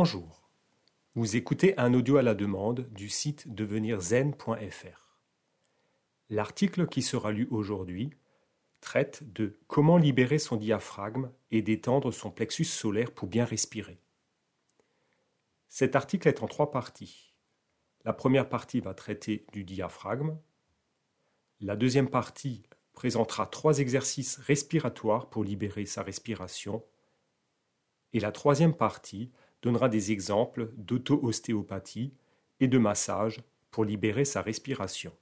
Bonjour. 0.00 0.48
Vous 1.16 1.34
écoutez 1.34 1.76
un 1.76 1.92
audio 1.92 2.18
à 2.18 2.22
la 2.22 2.36
demande 2.36 2.88
du 2.92 3.08
site 3.08 3.52
devenirzen.fr. 3.52 5.18
L'article 6.30 6.86
qui 6.86 7.02
sera 7.02 7.32
lu 7.32 7.48
aujourd'hui 7.50 8.12
traite 8.80 9.24
de 9.32 9.58
comment 9.66 9.96
libérer 9.96 10.38
son 10.38 10.54
diaphragme 10.54 11.32
et 11.50 11.62
détendre 11.62 12.12
son 12.12 12.30
plexus 12.30 12.66
solaire 12.66 13.10
pour 13.10 13.26
bien 13.26 13.44
respirer. 13.44 14.00
Cet 15.68 15.96
article 15.96 16.28
est 16.28 16.44
en 16.44 16.46
trois 16.46 16.70
parties. 16.70 17.34
La 18.04 18.12
première 18.12 18.48
partie 18.48 18.78
va 18.78 18.94
traiter 18.94 19.46
du 19.52 19.64
diaphragme. 19.64 20.38
La 21.60 21.74
deuxième 21.74 22.08
partie 22.08 22.62
présentera 22.92 23.46
trois 23.46 23.80
exercices 23.80 24.36
respiratoires 24.36 25.28
pour 25.28 25.42
libérer 25.42 25.86
sa 25.86 26.04
respiration. 26.04 26.84
Et 28.12 28.20
la 28.20 28.30
troisième 28.30 28.74
partie 28.76 29.32
donnera 29.62 29.88
des 29.88 30.12
exemples 30.12 30.72
d'auto-ostéopathie 30.76 32.12
et 32.60 32.68
de 32.68 32.78
massage 32.78 33.42
pour 33.70 33.84
libérer 33.84 34.24
sa 34.24 34.42
respiration. 34.42 35.12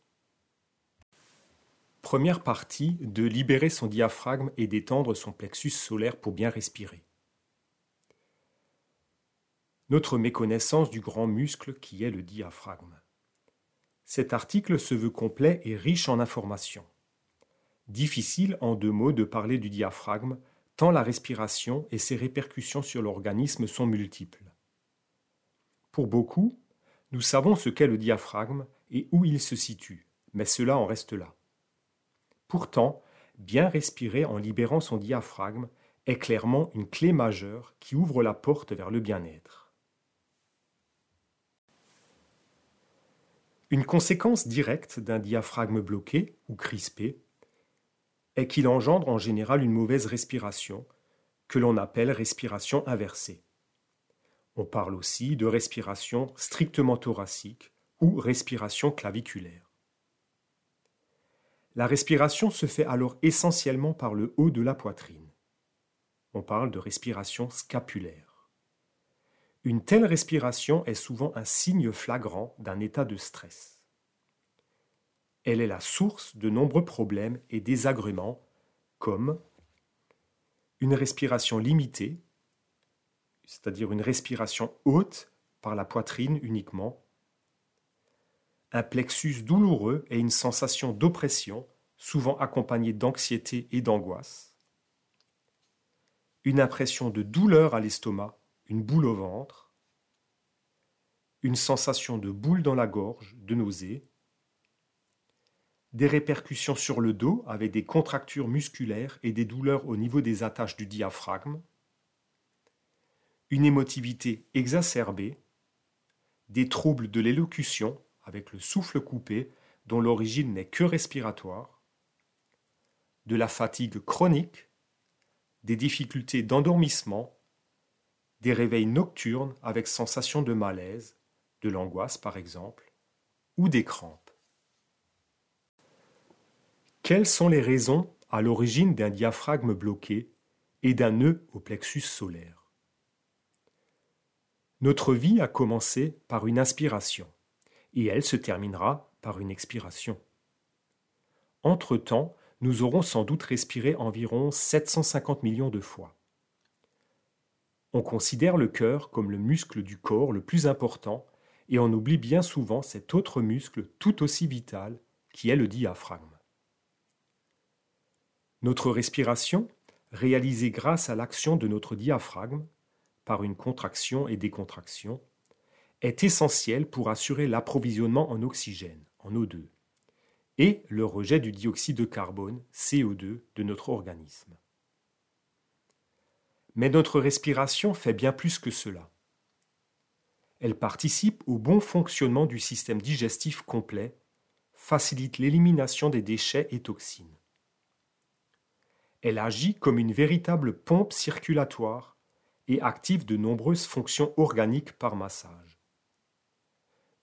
Première 2.03 2.43
partie 2.43 2.99
de 3.01 3.25
libérer 3.25 3.69
son 3.69 3.89
diaphragme 3.89 4.51
et 4.57 4.69
d'étendre 4.69 5.15
son 5.15 5.33
plexus 5.33 5.71
solaire 5.71 6.17
pour 6.17 6.33
bien 6.33 6.51
respirer. 6.51 7.03
Notre 9.89 10.19
méconnaissance 10.19 10.91
du 10.91 11.01
grand 11.01 11.27
muscle 11.27 11.75
qui 11.75 12.05
est 12.05 12.11
le 12.11 12.23
diaphragme. 12.23 13.01
Cet 14.05 14.33
article 14.33 14.79
se 14.79 14.95
veut 14.95 15.11
complet 15.11 15.61
et 15.65 15.77
riche 15.77 16.09
en 16.09 16.21
informations. 16.21 16.87
Difficile 17.89 18.57
en 18.61 18.77
deux 18.77 18.93
mots 18.93 19.13
de 19.13 19.25
parler 19.25 19.59
du 19.59 19.71
diaphragme 19.71 20.39
tant 20.77 20.91
la 20.91 21.03
respiration 21.03 21.87
et 21.91 21.99
ses 21.99 22.17
répercussions 22.17 22.83
sur 22.83 23.03
l'organisme 23.03 23.67
sont 23.67 23.87
multiples. 23.87 24.45
Pour 25.91 26.07
beaucoup, 26.07 26.59
nous 27.13 27.23
savons 27.23 27.57
ce 27.57 27.71
qu'est 27.71 27.87
le 27.87 27.99
diaphragme 27.99 28.67
et 28.91 29.09
où 29.13 29.25
il 29.25 29.41
se 29.41 29.57
situe, 29.57 30.07
mais 30.35 30.45
cela 30.45 30.77
en 30.77 30.87
reste 30.87 31.13
là. 31.13 31.35
Pourtant, 32.49 33.03
bien 33.39 33.69
respirer 33.69 34.25
en 34.25 34.37
libérant 34.37 34.81
son 34.81 34.99
diaphragme 34.99 35.69
est 36.07 36.19
clairement 36.19 36.71
une 36.75 36.89
clé 36.89 37.13
majeure 37.13 37.75
qui 37.81 37.97
ouvre 37.97 38.23
la 38.23 38.35
porte 38.35 38.73
vers 38.73 38.91
le 38.91 39.01
bien-être. 39.01 39.73
Une 43.71 43.85
conséquence 43.85 44.47
directe 44.47 45.01
d'un 45.01 45.19
diaphragme 45.19 45.81
bloqué 45.81 46.39
ou 46.49 46.55
crispé 46.55 47.19
est 48.37 48.47
qu'il 48.47 48.69
engendre 48.69 49.09
en 49.09 49.19
général 49.19 49.63
une 49.63 49.73
mauvaise 49.73 50.07
respiration, 50.07 50.87
que 51.49 51.59
l'on 51.59 51.77
appelle 51.77 52.11
respiration 52.11 52.87
inversée. 52.87 53.45
On 54.57 54.65
parle 54.65 54.95
aussi 54.95 55.37
de 55.37 55.47
respiration 55.47 56.33
strictement 56.37 56.97
thoracique 56.97 57.73
ou 58.01 58.17
respiration 58.17 58.91
claviculaire. 58.91 59.71
La 61.75 61.87
respiration 61.87 62.51
se 62.51 62.67
fait 62.67 62.87
alors 62.87 63.19
essentiellement 63.21 63.93
par 63.93 64.15
le 64.15 64.33
haut 64.39 64.51
de 64.51 64.63
la 64.63 64.75
poitrine. 64.75 65.31
On 66.33 66.43
parle 66.43 66.71
de 66.71 66.79
respiration 66.79 67.51
scapulaire. 67.51 68.51
Une 69.65 69.85
telle 69.85 70.07
respiration 70.07 70.85
est 70.87 70.95
souvent 70.95 71.33
un 71.35 71.45
signe 71.45 71.93
flagrant 71.93 72.55
d'un 72.59 72.81
état 72.81 73.05
de 73.05 73.17
stress. 73.17 73.76
Elle 75.47 75.61
est 75.61 75.69
la 75.69 75.79
source 75.79 76.37
de 76.37 76.51
nombreux 76.51 76.85
problèmes 76.85 77.41
et 77.51 77.61
désagréments 77.61 78.43
comme 78.99 79.41
une 80.81 80.93
respiration 80.93 81.59
limitée, 81.59 82.21
c'est-à-dire 83.45 83.93
une 83.93 84.03
respiration 84.03 84.75
haute 84.85 85.33
par 85.61 85.77
la 85.77 85.85
poitrine 85.85 86.41
uniquement, 86.43 87.07
un 88.73 88.83
plexus 88.83 89.45
douloureux 89.45 90.05
et 90.11 90.19
une 90.19 90.31
sensation 90.31 90.93
d'oppression, 90.93 91.65
souvent 91.97 92.37
accompagnée 92.39 92.93
d'anxiété 92.93 93.69
et 93.71 93.83
d'angoisse, 93.83 94.57
une 96.43 96.59
impression 96.59 97.09
de 97.09 97.23
douleur 97.23 97.77
à 97.77 97.81
l'estomac, 97.81 98.37
une 98.67 98.83
boule 98.83 99.07
au 99.07 99.15
ventre, 99.15 99.73
une 101.43 101.55
sensation 101.55 102.19
de 102.19 102.33
boule 102.33 102.65
dans 102.65 102.75
la 102.75 102.89
gorge, 102.89 103.37
de 103.37 103.55
nausée, 103.55 104.09
des 105.93 106.07
répercussions 106.07 106.75
sur 106.75 107.01
le 107.01 107.13
dos 107.13 107.45
avec 107.47 107.71
des 107.71 107.85
contractures 107.85 108.49
musculaires 108.49 109.19
et 109.23 109.33
des 109.33 109.45
douleurs 109.45 109.87
au 109.87 109.97
niveau 109.97 110.21
des 110.21 110.43
attaches 110.43 110.77
du 110.77 110.87
diaphragme, 110.87 111.61
une 113.51 113.65
émotivité 113.65 114.49
exacerbée, 114.55 115.39
des 116.49 116.69
troubles 116.69 117.11
de 117.11 117.21
l'élocution 117.21 118.01
avec 118.23 118.53
le 118.53 118.59
souffle 118.59 119.01
coupé 119.01 119.53
dont 119.87 120.01
l'origine 120.01 120.55
n'est 120.55 120.67
que 120.67 120.85
respiratoire, 120.85 121.83
de 123.27 123.37
la 123.37 123.49
fatigue 123.49 123.99
chronique, 124.01 124.69
des 125.63 125.77
difficultés 125.77 126.43
d'endormissement, 126.43 127.37
des 128.41 128.53
réveils 128.53 128.87
nocturnes 128.87 129.55
avec 129.63 129.89
sensation 129.89 130.43
de 130.43 130.53
malaise, 130.53 131.17
de 131.63 131.69
l'angoisse 131.69 132.19
par 132.19 132.37
exemple, 132.37 132.93
ou 133.57 133.69
des. 133.69 133.85
Quelles 137.07 137.29
sont 137.29 137.49
les 137.49 137.61
raisons 137.61 138.13
à 138.31 138.43
l'origine 138.43 138.97
d'un 138.97 139.11
diaphragme 139.11 139.75
bloqué 139.75 140.35
et 140.83 140.93
d'un 140.93 141.13
nœud 141.13 141.47
au 141.53 141.61
plexus 141.61 142.01
solaire? 142.01 142.73
Notre 144.81 145.15
vie 145.15 145.41
a 145.41 145.47
commencé 145.47 146.19
par 146.27 146.49
une 146.49 146.59
inspiration 146.59 147.29
et 147.95 148.07
elle 148.07 148.25
se 148.25 148.35
terminera 148.35 149.13
par 149.21 149.39
une 149.39 149.53
expiration. 149.53 150.21
Entre-temps, 151.63 152.35
nous 152.61 152.83
aurons 152.83 153.03
sans 153.03 153.23
doute 153.23 153.45
respiré 153.45 153.95
environ 153.95 154.51
750 154.51 155.45
millions 155.45 155.71
de 155.71 155.81
fois. 155.81 156.19
On 157.93 158.03
considère 158.03 158.57
le 158.57 158.67
cœur 158.67 159.11
comme 159.11 159.31
le 159.31 159.39
muscle 159.39 159.85
du 159.85 159.97
corps 159.97 160.33
le 160.33 160.41
plus 160.41 160.67
important 160.67 161.25
et 161.69 161.79
on 161.79 161.93
oublie 161.93 162.19
bien 162.19 162.43
souvent 162.43 162.83
cet 162.83 163.15
autre 163.15 163.43
muscle 163.43 163.87
tout 164.01 164.25
aussi 164.25 164.49
vital 164.49 164.99
qui 165.33 165.51
est 165.51 165.57
le 165.57 165.69
diaphragme. 165.69 166.36
Notre 168.67 168.91
respiration, 168.91 169.69
réalisée 170.11 170.73
grâce 170.73 171.09
à 171.09 171.15
l'action 171.15 171.55
de 171.55 171.69
notre 171.69 171.95
diaphragme, 171.95 172.67
par 173.25 173.45
une 173.45 173.55
contraction 173.55 174.27
et 174.27 174.37
décontraction, 174.37 175.23
est 176.03 176.25
essentielle 176.25 176.85
pour 176.85 177.09
assurer 177.09 177.47
l'approvisionnement 177.47 178.29
en 178.29 178.43
oxygène, 178.43 179.05
en 179.21 179.31
O2, 179.31 179.69
et 180.59 180.83
le 180.89 181.05
rejet 181.05 181.39
du 181.39 181.53
dioxyde 181.53 181.97
de 181.97 182.05
carbone, 182.07 182.61
CO2, 182.75 183.39
de 183.55 183.63
notre 183.63 183.89
organisme. 183.91 184.57
Mais 186.75 186.89
notre 186.89 187.21
respiration 187.21 187.95
fait 187.95 188.15
bien 188.15 188.33
plus 188.33 188.59
que 188.59 188.73
cela. 188.73 189.13
Elle 190.59 190.77
participe 190.77 191.45
au 191.47 191.59
bon 191.59 191.79
fonctionnement 191.79 192.47
du 192.47 192.59
système 192.59 193.01
digestif 193.01 193.63
complet, 193.63 194.17
facilite 194.75 195.39
l'élimination 195.39 196.11
des 196.11 196.21
déchets 196.21 196.67
et 196.73 196.81
toxines. 196.81 197.36
Elle 199.29 199.41
agit 199.41 199.75
comme 199.75 199.99
une 199.99 200.13
véritable 200.13 200.73
pompe 200.73 201.13
circulatoire 201.13 202.17
et 202.69 202.81
active 202.81 203.27
de 203.27 203.37
nombreuses 203.37 203.85
fonctions 203.85 204.33
organiques 204.37 204.93
par 204.93 205.17
massage. 205.17 205.81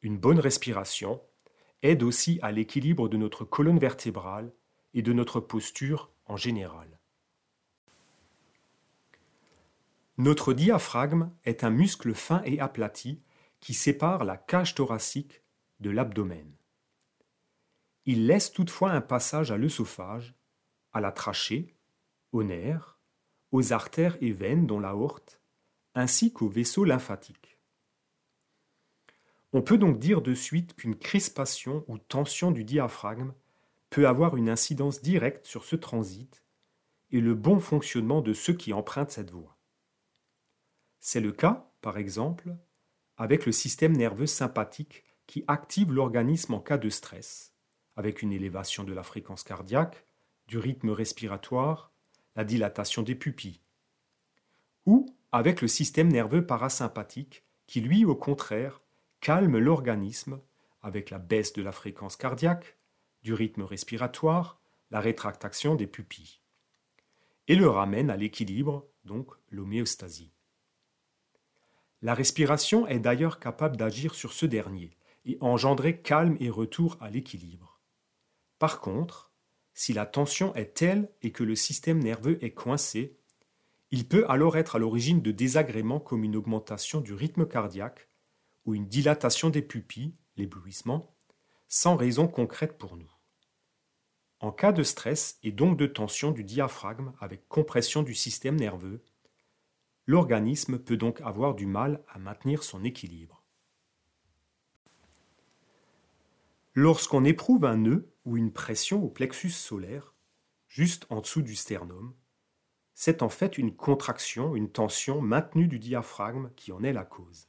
Une 0.01 0.17
bonne 0.17 0.41
respiration 0.41 1.21
aide 1.81 2.03
aussi 2.03 2.39
à 2.41 2.51
l'équilibre 2.51 3.07
de 3.07 3.15
notre 3.15 3.45
colonne 3.45 3.79
vertébrale 3.79 4.51
et 4.93 5.01
de 5.01 5.13
notre 5.13 5.39
posture 5.39 6.11
en 6.25 6.35
général. 6.35 6.99
Notre 10.17 10.51
diaphragme 10.51 11.31
est 11.45 11.63
un 11.63 11.69
muscle 11.69 12.13
fin 12.13 12.41
et 12.43 12.59
aplati 12.59 13.21
qui 13.61 13.73
sépare 13.73 14.25
la 14.25 14.35
cage 14.35 14.75
thoracique 14.75 15.41
de 15.79 15.89
l'abdomen. 15.89 16.51
Il 18.03 18.27
laisse 18.27 18.51
toutefois 18.51 18.91
un 18.91 18.99
passage 18.99 19.51
à 19.51 19.57
l'œsophage, 19.57 20.35
à 20.91 20.99
la 20.99 21.13
trachée 21.13 21.72
aux 22.33 22.43
nerfs, 22.43 22.99
aux 23.51 23.71
artères 23.71 24.17
et 24.21 24.31
veines 24.31 24.67
dont 24.67 24.79
l'aorte, 24.79 25.39
ainsi 25.95 26.33
qu'aux 26.33 26.49
vaisseaux 26.49 26.83
lymphatiques. 26.83 27.59
On 29.53 29.61
peut 29.61 29.77
donc 29.77 29.99
dire 29.99 30.21
de 30.21 30.33
suite 30.33 30.75
qu'une 30.75 30.97
crispation 30.97 31.85
ou 31.87 31.99
tension 31.99 32.51
du 32.51 32.63
diaphragme 32.63 33.33
peut 33.91 34.07
avoir 34.07 34.35
une 34.35 34.49
incidence 34.49 35.01
directe 35.01 35.45
sur 35.45 35.63
ce 35.63 35.75
transit 35.75 36.43
et 37.11 37.21
le 37.21 37.35
bon 37.35 37.59
fonctionnement 37.59 38.21
de 38.21 38.33
ceux 38.33 38.53
qui 38.53 38.73
empruntent 38.73 39.11
cette 39.11 39.29
voie. 39.29 39.59
C'est 40.99 41.21
le 41.21 41.31
cas, 41.31 41.71
par 41.81 41.99
exemple, 41.99 42.55
avec 43.17 43.45
le 43.45 43.51
système 43.51 43.95
nerveux 43.95 44.25
sympathique 44.25 45.03
qui 45.27 45.43
active 45.47 45.93
l'organisme 45.93 46.55
en 46.55 46.59
cas 46.59 46.79
de 46.79 46.89
stress, 46.89 47.53
avec 47.95 48.23
une 48.23 48.33
élévation 48.33 48.83
de 48.83 48.93
la 48.93 49.03
fréquence 49.03 49.43
cardiaque, 49.43 50.07
du 50.47 50.57
rythme 50.57 50.89
respiratoire 50.89 51.92
la 52.35 52.43
dilatation 52.43 53.01
des 53.01 53.15
pupilles, 53.15 53.61
ou 54.85 55.05
avec 55.31 55.61
le 55.61 55.67
système 55.67 56.11
nerveux 56.11 56.45
parasympathique 56.45 57.43
qui, 57.67 57.81
lui, 57.81 58.05
au 58.05 58.15
contraire, 58.15 58.81
calme 59.19 59.57
l'organisme 59.57 60.39
avec 60.81 61.09
la 61.09 61.17
baisse 61.17 61.53
de 61.53 61.61
la 61.61 61.71
fréquence 61.71 62.17
cardiaque, 62.17 62.77
du 63.23 63.33
rythme 63.33 63.63
respiratoire, 63.63 64.59
la 64.91 64.99
rétractation 64.99 65.75
des 65.75 65.87
pupilles, 65.87 66.39
et 67.47 67.55
le 67.55 67.69
ramène 67.69 68.09
à 68.09 68.17
l'équilibre, 68.17 68.87
donc 69.05 69.31
l'homéostasie. 69.49 70.33
La 72.01 72.13
respiration 72.13 72.85
est 72.85 72.99
d'ailleurs 72.99 73.39
capable 73.39 73.77
d'agir 73.77 74.13
sur 74.13 74.33
ce 74.33 74.45
dernier 74.45 74.97
et 75.25 75.37
engendrer 75.39 76.01
calme 76.01 76.35
et 76.41 76.49
retour 76.49 76.97
à 76.99 77.09
l'équilibre. 77.09 77.79
Par 78.59 78.81
contre, 78.81 79.31
si 79.73 79.93
la 79.93 80.05
tension 80.05 80.53
est 80.55 80.75
telle 80.75 81.09
et 81.21 81.31
que 81.31 81.43
le 81.43 81.55
système 81.55 81.99
nerveux 81.99 82.43
est 82.43 82.53
coincé, 82.53 83.17
il 83.91 84.07
peut 84.07 84.25
alors 84.29 84.57
être 84.57 84.75
à 84.75 84.79
l'origine 84.79 85.21
de 85.21 85.31
désagréments 85.31 85.99
comme 85.99 86.23
une 86.23 86.35
augmentation 86.35 87.01
du 87.01 87.13
rythme 87.13 87.47
cardiaque 87.47 88.09
ou 88.65 88.75
une 88.75 88.87
dilatation 88.87 89.49
des 89.49 89.61
pupilles, 89.61 90.15
l'éblouissement, 90.37 91.15
sans 91.67 91.95
raison 91.95 92.27
concrète 92.27 92.77
pour 92.77 92.97
nous. 92.97 93.11
En 94.39 94.51
cas 94.51 94.71
de 94.71 94.83
stress 94.83 95.39
et 95.43 95.51
donc 95.51 95.77
de 95.77 95.87
tension 95.87 96.31
du 96.31 96.43
diaphragme 96.43 97.13
avec 97.19 97.47
compression 97.47 98.03
du 98.03 98.13
système 98.13 98.55
nerveux, 98.55 99.03
l'organisme 100.05 100.79
peut 100.79 100.97
donc 100.97 101.21
avoir 101.21 101.55
du 101.55 101.65
mal 101.65 102.03
à 102.09 102.19
maintenir 102.19 102.63
son 102.63 102.83
équilibre. 102.83 103.43
Lorsqu'on 106.73 107.23
éprouve 107.23 107.65
un 107.65 107.77
nœud 107.77 108.12
ou 108.25 108.37
une 108.37 108.51
pression 108.51 109.03
au 109.03 109.09
plexus 109.09 109.51
solaire, 109.51 110.13
juste 110.67 111.05
en 111.09 111.21
dessous 111.21 111.41
du 111.41 111.55
sternum, 111.55 112.13
c'est 112.93 113.21
en 113.21 113.29
fait 113.29 113.57
une 113.57 113.75
contraction, 113.75 114.55
une 114.55 114.71
tension 114.71 115.21
maintenue 115.21 115.67
du 115.67 115.79
diaphragme 115.79 116.51
qui 116.55 116.71
en 116.71 116.83
est 116.83 116.93
la 116.93 117.05
cause. 117.05 117.47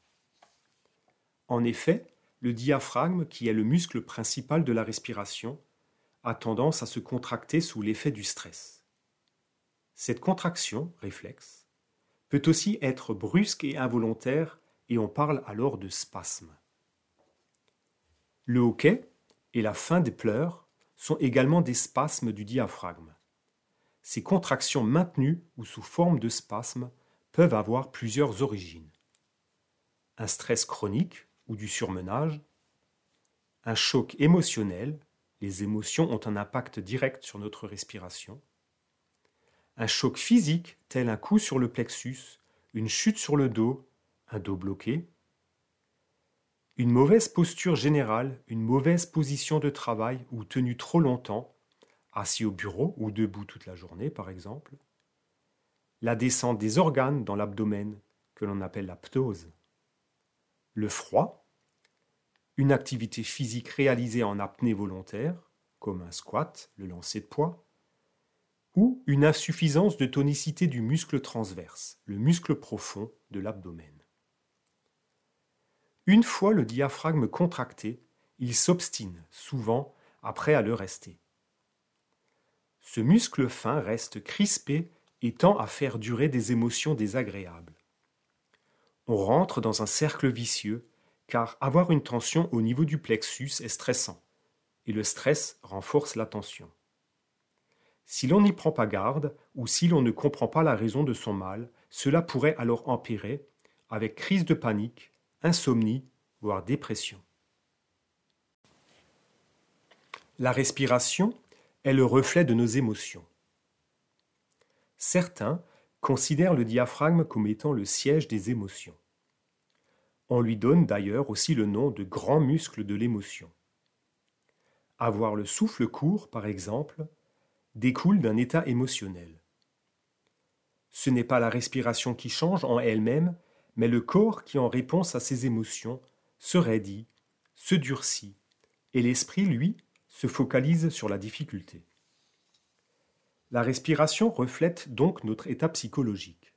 En 1.49 1.65
effet, 1.65 2.06
le 2.41 2.53
diaphragme, 2.53 3.26
qui 3.26 3.49
est 3.49 3.53
le 3.53 3.65
muscle 3.65 4.03
principal 4.03 4.65
de 4.65 4.73
la 4.73 4.85
respiration, 4.85 5.61
a 6.23 6.35
tendance 6.35 6.82
à 6.82 6.87
se 6.87 7.00
contracter 7.00 7.61
sous 7.61 7.82
l'effet 7.82 8.11
du 8.11 8.25
stress. 8.25 8.85
Cette 9.94 10.20
contraction, 10.20 10.93
réflexe, 10.99 11.67
peut 12.29 12.43
aussi 12.47 12.79
être 12.82 13.15
brusque 13.15 13.65
et 13.65 13.77
involontaire 13.77 14.59
et 14.88 14.99
on 14.99 15.09
parle 15.09 15.43
alors 15.47 15.79
de 15.79 15.88
spasme. 15.88 16.55
Le 18.44 18.61
hoquet 18.61 19.09
et 19.53 19.62
la 19.62 19.75
fin 19.75 20.00
des 20.00 20.11
pleurs 20.11 20.63
sont 21.05 21.19
également 21.19 21.61
des 21.61 21.75
spasmes 21.75 22.33
du 22.33 22.47
diaphragme. 22.47 23.15
Ces 24.01 24.23
contractions 24.23 24.83
maintenues 24.83 25.45
ou 25.59 25.67
sous 25.67 25.83
forme 25.83 26.19
de 26.19 26.31
spasmes 26.31 26.91
peuvent 27.31 27.53
avoir 27.53 27.91
plusieurs 27.91 28.41
origines. 28.41 28.89
Un 30.17 30.27
stress 30.27 30.65
chronique 30.65 31.27
ou 31.47 31.56
du 31.56 31.69
surmenage, 31.69 32.41
un 33.65 33.75
choc 33.75 34.17
émotionnel, 34.19 34.99
les 35.43 35.62
émotions 35.62 36.11
ont 36.11 36.27
un 36.27 36.37
impact 36.37 36.79
direct 36.79 37.23
sur 37.23 37.39
notre 37.39 37.69
respiration, 37.69 38.41
un 39.77 39.87
choc 39.87 40.17
physique 40.17 40.79
tel 40.89 41.11
un 41.11 41.19
coup 41.19 41.39
sur 41.39 41.59
le 41.59 41.71
plexus, 41.71 42.39
une 42.73 42.89
chute 42.89 43.19
sur 43.19 43.37
le 43.37 43.51
dos, 43.51 43.87
un 44.29 44.39
dos 44.39 44.56
bloqué, 44.56 45.06
une 46.76 46.91
mauvaise 46.91 47.29
posture 47.29 47.76
générale, 47.76 48.43
une 48.49 48.61
mauvaise 48.61 49.06
position 49.06 49.61
de 49.61 49.71
travail 49.71 50.26
ou 50.32 50.44
tenue 50.44 50.76
trop 50.76 50.99
longtemps, 50.99 51.55
assis 52.12 52.44
au 52.44 52.50
bureau 52.50 52.94
ou 52.97 53.12
debout 53.12 53.44
toute 53.44 53.67
la 53.67 53.76
journée 53.76 54.11
par 54.11 54.29
exemple, 54.29 54.75
la 56.00 56.17
descente 56.17 56.59
des 56.59 56.79
organes 56.79 57.25
dans 57.25 57.37
l'abdomen 57.37 57.99
que 58.35 58.44
l'on 58.44 58.61
appelle 58.61 58.87
la 58.87 58.97
ptose, 58.97 59.53
le 60.75 60.88
froid, 60.88 61.49
une 62.56 62.73
activité 62.73 63.23
physique 63.23 63.69
réalisée 63.69 64.25
en 64.25 64.41
apnée 64.41 64.75
volontaire, 64.75 65.53
comme 65.79 66.03
un 66.03 66.11
squat, 66.11 66.73
le 66.77 66.87
lancer 66.87 67.20
de 67.20 67.27
poids, 67.27 67.65
ou 68.75 69.05
une 69.06 69.25
insuffisance 69.25 69.97
de 69.97 70.06
tonicité 70.06 70.67
du 70.67 70.81
muscle 70.81 71.20
transverse, 71.20 72.00
le 72.06 72.19
muscle 72.19 72.56
profond 72.56 73.12
de 73.31 73.38
l'abdomen. 73.38 73.94
Une 76.06 76.23
fois 76.23 76.53
le 76.53 76.67
diaphragme 76.67 77.29
contracté, 77.29 78.03
il 78.39 78.55
s'obstine, 78.55 79.25
souvent, 79.31 79.95
après 80.23 80.53
à 80.53 80.61
le 80.61 80.75
rester. 80.75 81.19
Ce 82.83 83.01
muscle 83.01 83.49
fin 83.49 83.81
reste 83.81 84.23
crispé 84.23 84.91
et 85.23 85.33
tend 85.33 85.56
à 85.56 85.67
faire 85.67 85.99
durer 85.99 86.29
des 86.29 86.53
émotions 86.53 86.95
désagréables. 86.95 87.73
On 89.06 89.17
rentre 89.17 89.62
dans 89.62 89.81
un 89.81 89.87
cercle 89.87 90.31
vicieux, 90.31 90.87
car 91.27 91.56
avoir 91.62 91.91
une 91.91 92.03
tension 92.03 92.51
au 92.53 92.61
niveau 92.61 92.85
du 92.85 92.99
plexus 92.99 93.62
est 93.62 93.69
stressant, 93.69 94.23
et 94.87 94.93
le 94.93 95.03
stress 95.03 95.59
renforce 95.62 96.17
la 96.17 96.27
tension. 96.27 96.71
Si 98.05 98.27
l'on 98.27 98.43
n'y 98.43 98.53
prend 98.53 98.73
pas 98.73 98.87
garde, 98.87 99.35
ou 99.55 99.67
si 99.67 99.89
l'on 99.89 100.03
ne 100.03 100.11
comprend 100.11 100.49
pas 100.49 100.62
la 100.62 100.77
raison 100.77 101.03
de 101.03 101.15
son 101.15 101.33
mal, 101.33 101.71
cela 101.89 102.21
pourrait 102.21 102.56
alors 102.59 102.87
empirer, 102.91 103.47
avec 103.89 104.17
crise 104.17 104.45
de 104.45 104.53
panique, 104.53 105.13
insomnie, 105.44 106.05
voire 106.41 106.64
dépression. 106.64 107.23
La 110.38 110.50
respiration 110.50 111.32
est 111.85 111.93
le 111.93 112.05
reflet 112.05 112.44
de 112.44 112.55
nos 112.55 112.67
émotions. 112.67 113.25
Certains 114.96 115.62
considèrent 116.00 116.55
le 116.55 116.64
diaphragme 116.64 117.25
comme 117.25 117.46
étant 117.46 117.73
le 117.73 117.85
siège 117.85 118.26
des 118.26 118.50
émotions. 118.50 118.96
On 120.31 120.41
lui 120.41 120.56
donne 120.56 120.87
d'ailleurs 120.87 121.29
aussi 121.31 121.55
le 121.55 121.67
nom 121.67 121.91
de 121.91 122.02
grand 122.02 122.41
muscle 122.41 122.85
de 122.85 122.94
l'émotion. 122.94 123.50
Avoir 124.99 125.37
le 125.37 125.44
souffle 125.44 125.87
court, 125.87 126.31
par 126.31 126.46
exemple, 126.46 127.06
découle 127.75 128.20
d'un 128.20 128.38
état 128.38 128.67
émotionnel. 128.67 129.41
Ce 130.91 131.10
n'est 131.10 131.24
pas 131.24 131.39
la 131.39 131.51
respiration 131.51 132.15
qui 132.15 132.31
change 132.31 132.65
en 132.65 132.79
elle-même, 132.79 133.36
mais 133.76 133.88
le 133.88 134.00
corps 134.00 134.44
qui, 134.44 134.58
en 134.58 134.69
réponse 134.69 135.14
à 135.14 135.20
ses 135.20 135.46
émotions, 135.46 136.00
se 136.38 136.58
raidit, 136.58 137.06
se 137.54 137.74
durcit, 137.74 138.36
et 138.93 139.02
l'esprit, 139.02 139.44
lui, 139.44 139.76
se 140.08 140.26
focalise 140.26 140.90
sur 140.90 141.08
la 141.08 141.19
difficulté. 141.19 141.84
La 143.50 143.62
respiration 143.62 144.31
reflète 144.31 144.94
donc 144.94 145.24
notre 145.24 145.48
état 145.48 145.69
psychologique. 145.69 146.54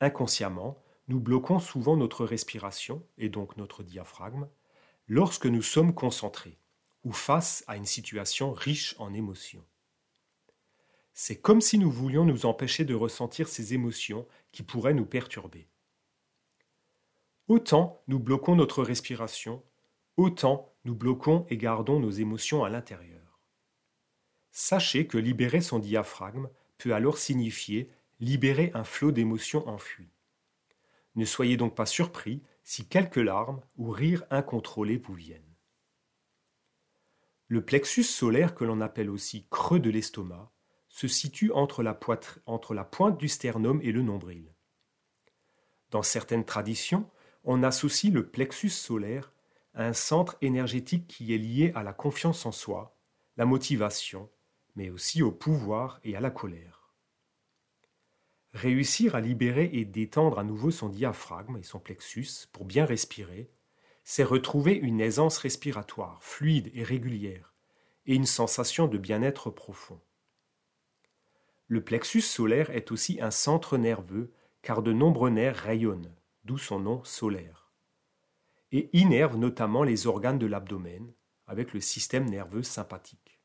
Inconsciemment, 0.00 0.82
nous 1.08 1.20
bloquons 1.20 1.58
souvent 1.58 1.96
notre 1.96 2.24
respiration, 2.24 3.04
et 3.16 3.28
donc 3.28 3.56
notre 3.56 3.82
diaphragme, 3.82 4.48
lorsque 5.06 5.46
nous 5.46 5.62
sommes 5.62 5.94
concentrés 5.94 6.58
ou 7.04 7.12
face 7.12 7.64
à 7.66 7.76
une 7.76 7.86
situation 7.86 8.52
riche 8.52 8.94
en 8.98 9.14
émotions. 9.14 9.64
C'est 11.14 11.40
comme 11.40 11.60
si 11.60 11.78
nous 11.78 11.90
voulions 11.90 12.24
nous 12.24 12.46
empêcher 12.46 12.84
de 12.84 12.94
ressentir 12.94 13.48
ces 13.48 13.74
émotions 13.74 14.26
qui 14.52 14.62
pourraient 14.62 14.94
nous 14.94 15.06
perturber. 15.06 15.68
Autant 17.48 18.02
nous 18.08 18.18
bloquons 18.18 18.56
notre 18.56 18.82
respiration, 18.82 19.64
autant 20.18 20.74
nous 20.84 20.94
bloquons 20.94 21.46
et 21.48 21.56
gardons 21.56 21.98
nos 21.98 22.10
émotions 22.10 22.62
à 22.62 22.68
l'intérieur. 22.68 23.40
Sachez 24.52 25.06
que 25.06 25.16
libérer 25.16 25.62
son 25.62 25.78
diaphragme 25.78 26.50
peut 26.76 26.92
alors 26.92 27.16
signifier 27.16 27.90
libérer 28.20 28.70
un 28.74 28.84
flot 28.84 29.12
d'émotions 29.12 29.66
enfuies. 29.66 30.12
Ne 31.14 31.24
soyez 31.24 31.56
donc 31.56 31.74
pas 31.74 31.86
surpris 31.86 32.42
si 32.64 32.86
quelques 32.86 33.16
larmes 33.16 33.62
ou 33.76 33.90
rires 33.90 34.24
incontrôlés 34.30 34.98
vous 34.98 35.14
viennent. 35.14 35.54
Le 37.46 37.64
plexus 37.64 38.04
solaire, 38.04 38.54
que 38.54 38.64
l'on 38.64 38.82
appelle 38.82 39.08
aussi 39.08 39.46
creux 39.48 39.80
de 39.80 39.88
l'estomac, 39.88 40.52
se 40.88 41.08
situe 41.08 41.50
entre 41.52 41.82
la, 41.82 41.98
entre 42.44 42.74
la 42.74 42.84
pointe 42.84 43.16
du 43.16 43.28
sternum 43.28 43.80
et 43.82 43.92
le 43.92 44.02
nombril. 44.02 44.52
Dans 45.90 46.02
certaines 46.02 46.44
traditions, 46.44 47.08
on 47.50 47.62
associe 47.62 48.12
le 48.12 48.26
plexus 48.26 48.68
solaire 48.68 49.32
un 49.72 49.94
centre 49.94 50.36
énergétique 50.42 51.06
qui 51.06 51.34
est 51.34 51.38
lié 51.38 51.72
à 51.74 51.82
la 51.82 51.94
confiance 51.94 52.44
en 52.44 52.52
soi, 52.52 52.94
la 53.38 53.46
motivation, 53.46 54.28
mais 54.76 54.90
aussi 54.90 55.22
au 55.22 55.32
pouvoir 55.32 55.98
et 56.04 56.14
à 56.14 56.20
la 56.20 56.30
colère. 56.30 56.92
Réussir 58.52 59.14
à 59.14 59.22
libérer 59.22 59.70
et 59.72 59.86
détendre 59.86 60.38
à 60.38 60.44
nouveau 60.44 60.70
son 60.70 60.90
diaphragme 60.90 61.56
et 61.56 61.62
son 61.62 61.78
plexus 61.78 62.48
pour 62.52 62.66
bien 62.66 62.84
respirer, 62.84 63.50
c'est 64.04 64.24
retrouver 64.24 64.74
une 64.74 65.00
aisance 65.00 65.38
respiratoire 65.38 66.22
fluide 66.22 66.70
et 66.74 66.82
régulière, 66.82 67.54
et 68.04 68.14
une 68.14 68.26
sensation 68.26 68.88
de 68.88 68.98
bien-être 68.98 69.48
profond. 69.48 70.02
Le 71.66 71.82
plexus 71.82 72.20
solaire 72.20 72.68
est 72.68 72.92
aussi 72.92 73.22
un 73.22 73.30
centre 73.30 73.78
nerveux 73.78 74.34
car 74.60 74.82
de 74.82 74.92
nombreux 74.92 75.30
nerfs 75.30 75.56
rayonnent, 75.56 76.12
d'où 76.48 76.56
son 76.56 76.80
nom 76.80 77.04
solaire 77.04 77.70
et 78.72 78.88
innerve 78.94 79.36
notamment 79.36 79.82
les 79.82 80.06
organes 80.06 80.38
de 80.38 80.46
l'abdomen 80.46 81.12
avec 81.46 81.74
le 81.74 81.80
système 81.80 82.24
nerveux 82.24 82.62
sympathique. 82.62 83.38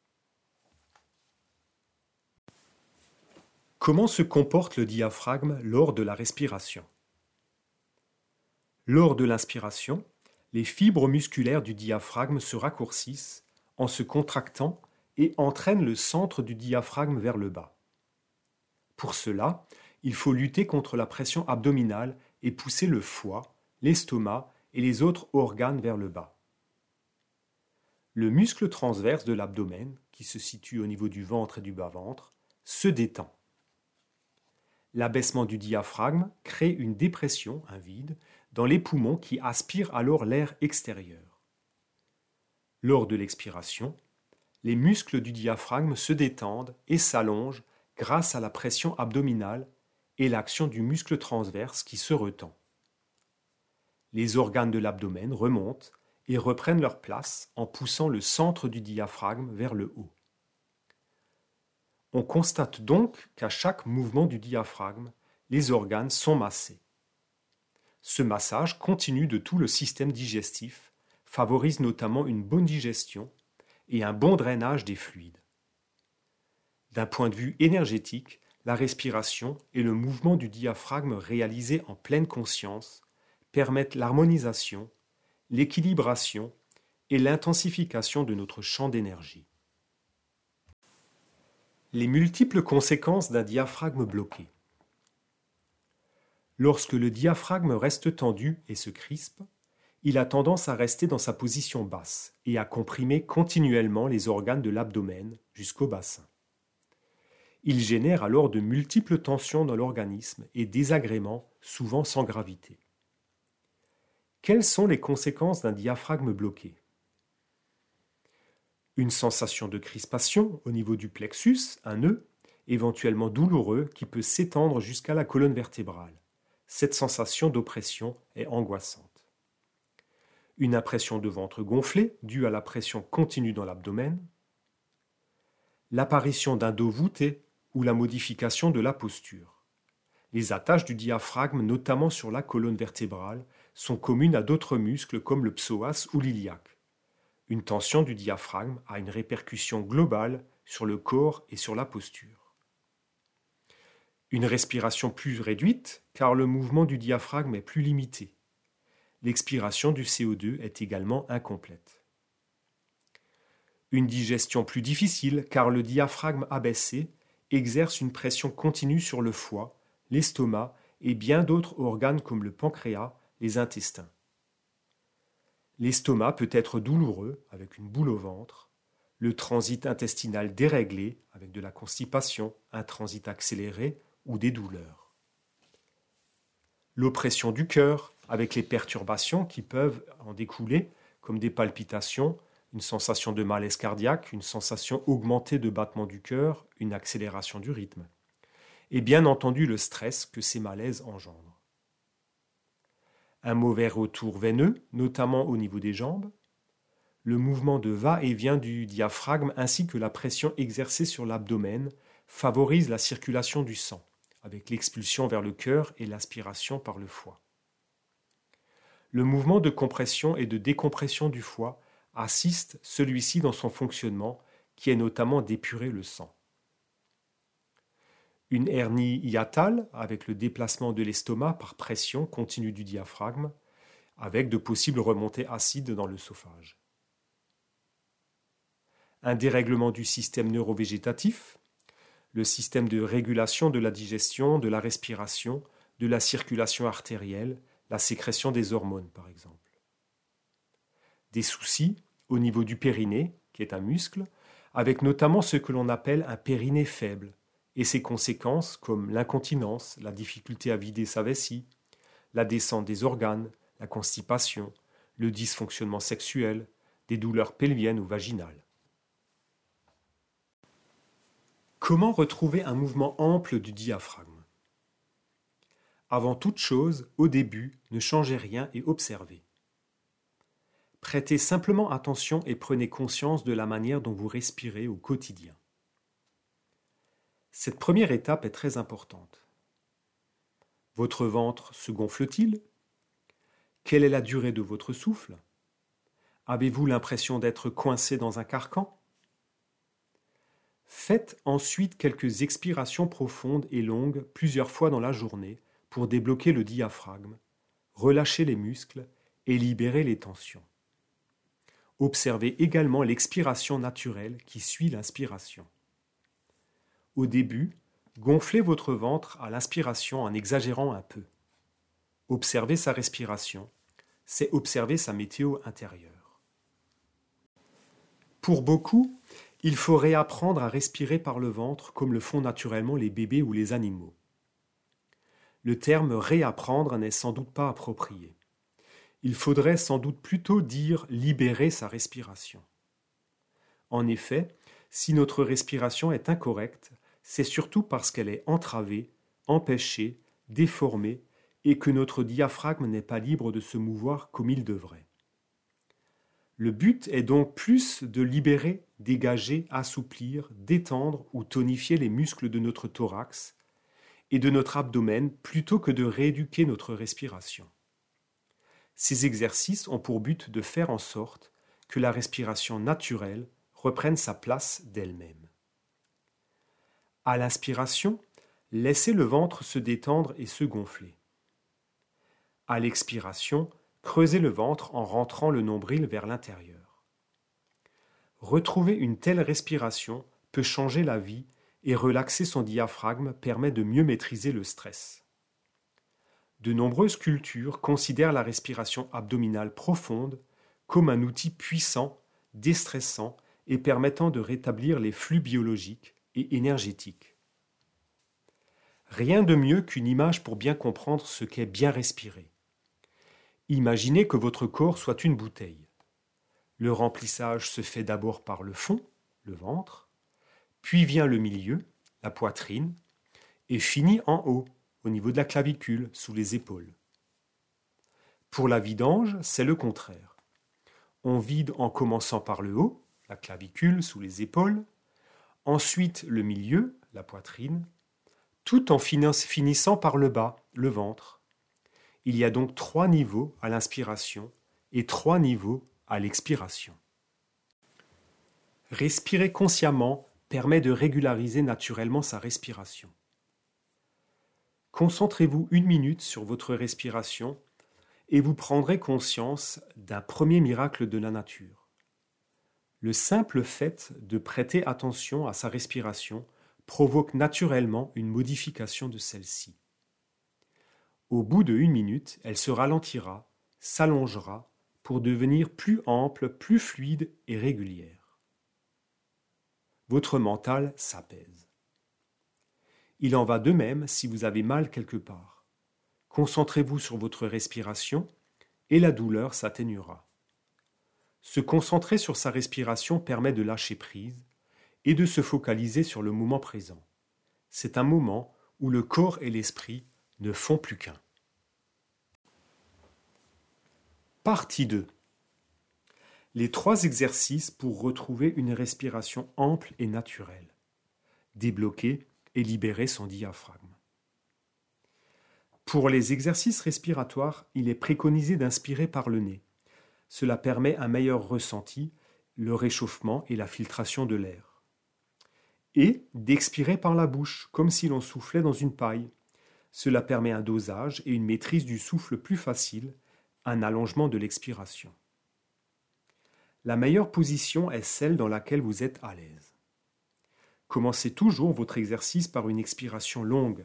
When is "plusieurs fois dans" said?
304.33-305.01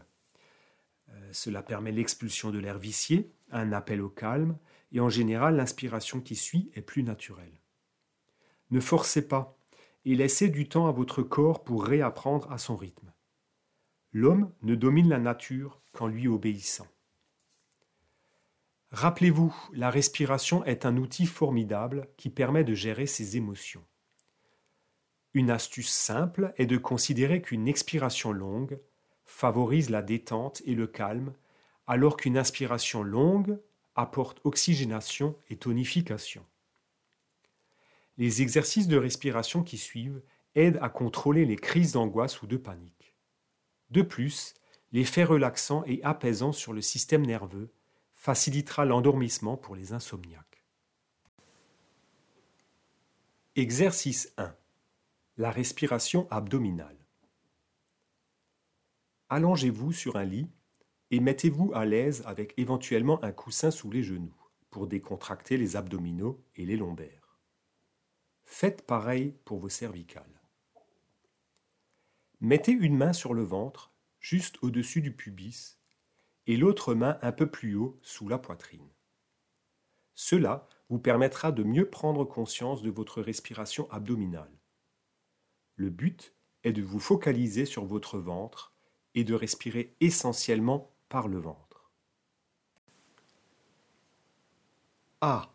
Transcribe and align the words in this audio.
Euh, 1.09 1.29
cela 1.33 1.63
permet 1.63 1.91
l'expulsion 1.91 2.51
de 2.51 2.59
l'air 2.59 2.79
vicié, 2.79 3.33
un 3.51 3.73
appel 3.73 4.03
au 4.03 4.11
calme, 4.11 4.59
et 4.93 5.01
en 5.01 5.09
général 5.09 5.57
l'inspiration 5.57 6.21
qui 6.21 6.37
suit 6.37 6.71
est 6.75 6.83
plus 6.83 7.03
naturelle. 7.03 7.63
Ne 8.71 8.79
forcez 8.79 9.27
pas 9.27 9.57
et 10.05 10.15
laissez 10.17 10.51
du 10.51 10.69
temps 10.69 10.87
à 10.87 10.93
votre 10.93 11.23
corps 11.23 11.65
pour 11.65 11.83
réapprendre 11.83 12.53
à 12.53 12.59
son 12.59 12.77
rythme. 12.77 13.11
L'homme 14.13 14.53
ne 14.61 14.75
domine 14.75 15.09
la 15.09 15.19
nature 15.19 15.81
qu'en 15.93 16.09
lui 16.09 16.29
obéissant. 16.29 16.89
Rappelez-vous, 18.91 19.57
la 19.73 19.89
respiration 19.89 20.63
est 20.67 20.85
un 20.85 20.99
outil 20.99 21.25
formidable 21.25 22.11
qui 22.19 22.29
permet 22.29 22.65
de 22.65 22.75
gérer 22.75 23.07
ses 23.07 23.39
émotions. 23.39 23.88
Une 25.39 25.51
astuce 25.51 25.91
simple 25.91 26.53
est 26.57 26.67
de 26.67 26.77
considérer 26.77 27.41
qu'une 27.41 27.69
expiration 27.69 28.33
longue 28.33 28.81
favorise 29.25 29.89
la 29.89 30.03
détente 30.03 30.63
et 30.65 30.75
le 30.75 30.89
calme, 30.89 31.33
alors 31.87 32.17
qu'une 32.17 32.37
inspiration 32.37 33.05
longue 33.05 33.61
apporte 33.95 34.41
oxygénation 34.43 35.37
et 35.49 35.57
tonification. 35.57 36.45
Les 38.17 38.43
exercices 38.43 38.89
de 38.89 38.97
respiration 38.97 39.63
qui 39.63 39.79
suivent 39.79 40.21
aident 40.57 40.81
à 40.83 40.89
contrôler 40.89 41.45
les 41.45 41.55
crises 41.55 41.93
d'angoisse 41.93 42.43
ou 42.43 42.49
de 42.49 42.57
panique. 42.57 43.15
De 43.91 44.03
plus, 44.03 44.55
l'effet 44.91 45.23
relaxant 45.23 45.85
et 45.87 46.03
apaisant 46.03 46.51
sur 46.51 46.73
le 46.73 46.81
système 46.81 47.25
nerveux 47.25 47.71
facilitera 48.17 48.85
l'endormissement 48.85 49.57
pour 49.57 49.77
les 49.77 49.93
insomniaques. 49.93 50.65
Exercice 53.55 54.33
1. 54.37 54.53
La 55.41 55.53
respiration 55.53 56.27
abdominale. 56.33 56.99
allongez-vous 59.29 59.93
sur 59.93 60.17
un 60.17 60.25
lit 60.25 60.51
et 61.13 61.21
mettez-vous 61.21 61.71
à 61.75 61.85
l'aise 61.85 62.25
avec 62.27 62.55
éventuellement 62.57 63.23
un 63.23 63.31
coussin 63.31 63.71
sous 63.71 63.89
les 63.89 64.03
genoux 64.03 64.35
pour 64.71 64.89
décontracter 64.89 65.57
les 65.57 65.77
abdominaux 65.77 66.45
et 66.57 66.67
les 66.67 66.77
lombaires. 66.77 67.39
Faites 68.43 68.85
pareil 68.85 69.33
pour 69.45 69.61
vos 69.61 69.69
cervicales. 69.69 70.43
Mettez 72.41 72.73
une 72.73 72.97
main 72.97 73.13
sur 73.13 73.33
le 73.33 73.45
ventre, 73.45 73.93
juste 74.19 74.59
au-dessus 74.61 75.03
du 75.03 75.13
pubis, 75.13 75.79
et 76.49 76.57
l'autre 76.57 76.95
main 76.95 77.17
un 77.23 77.31
peu 77.31 77.49
plus 77.49 77.77
haut 77.77 77.97
sous 78.03 78.29
la 78.29 78.39
poitrine. 78.39 78.91
Cela 80.17 80.67
vous 80.89 80.99
permettra 80.99 81.53
de 81.53 81.63
mieux 81.63 81.89
prendre 81.89 82.25
conscience 82.25 82.83
de 82.83 82.91
votre 82.91 83.23
respiration 83.23 83.89
abdominale. 83.93 84.58
Le 85.79 85.91
but 85.91 86.35
est 86.65 86.73
de 86.73 86.83
vous 86.83 86.99
focaliser 86.99 87.65
sur 87.65 87.85
votre 87.85 88.19
ventre 88.19 88.75
et 89.15 89.23
de 89.23 89.33
respirer 89.33 89.95
essentiellement 90.01 90.93
par 91.09 91.29
le 91.29 91.39
ventre. 91.39 91.93
A. 95.21 95.55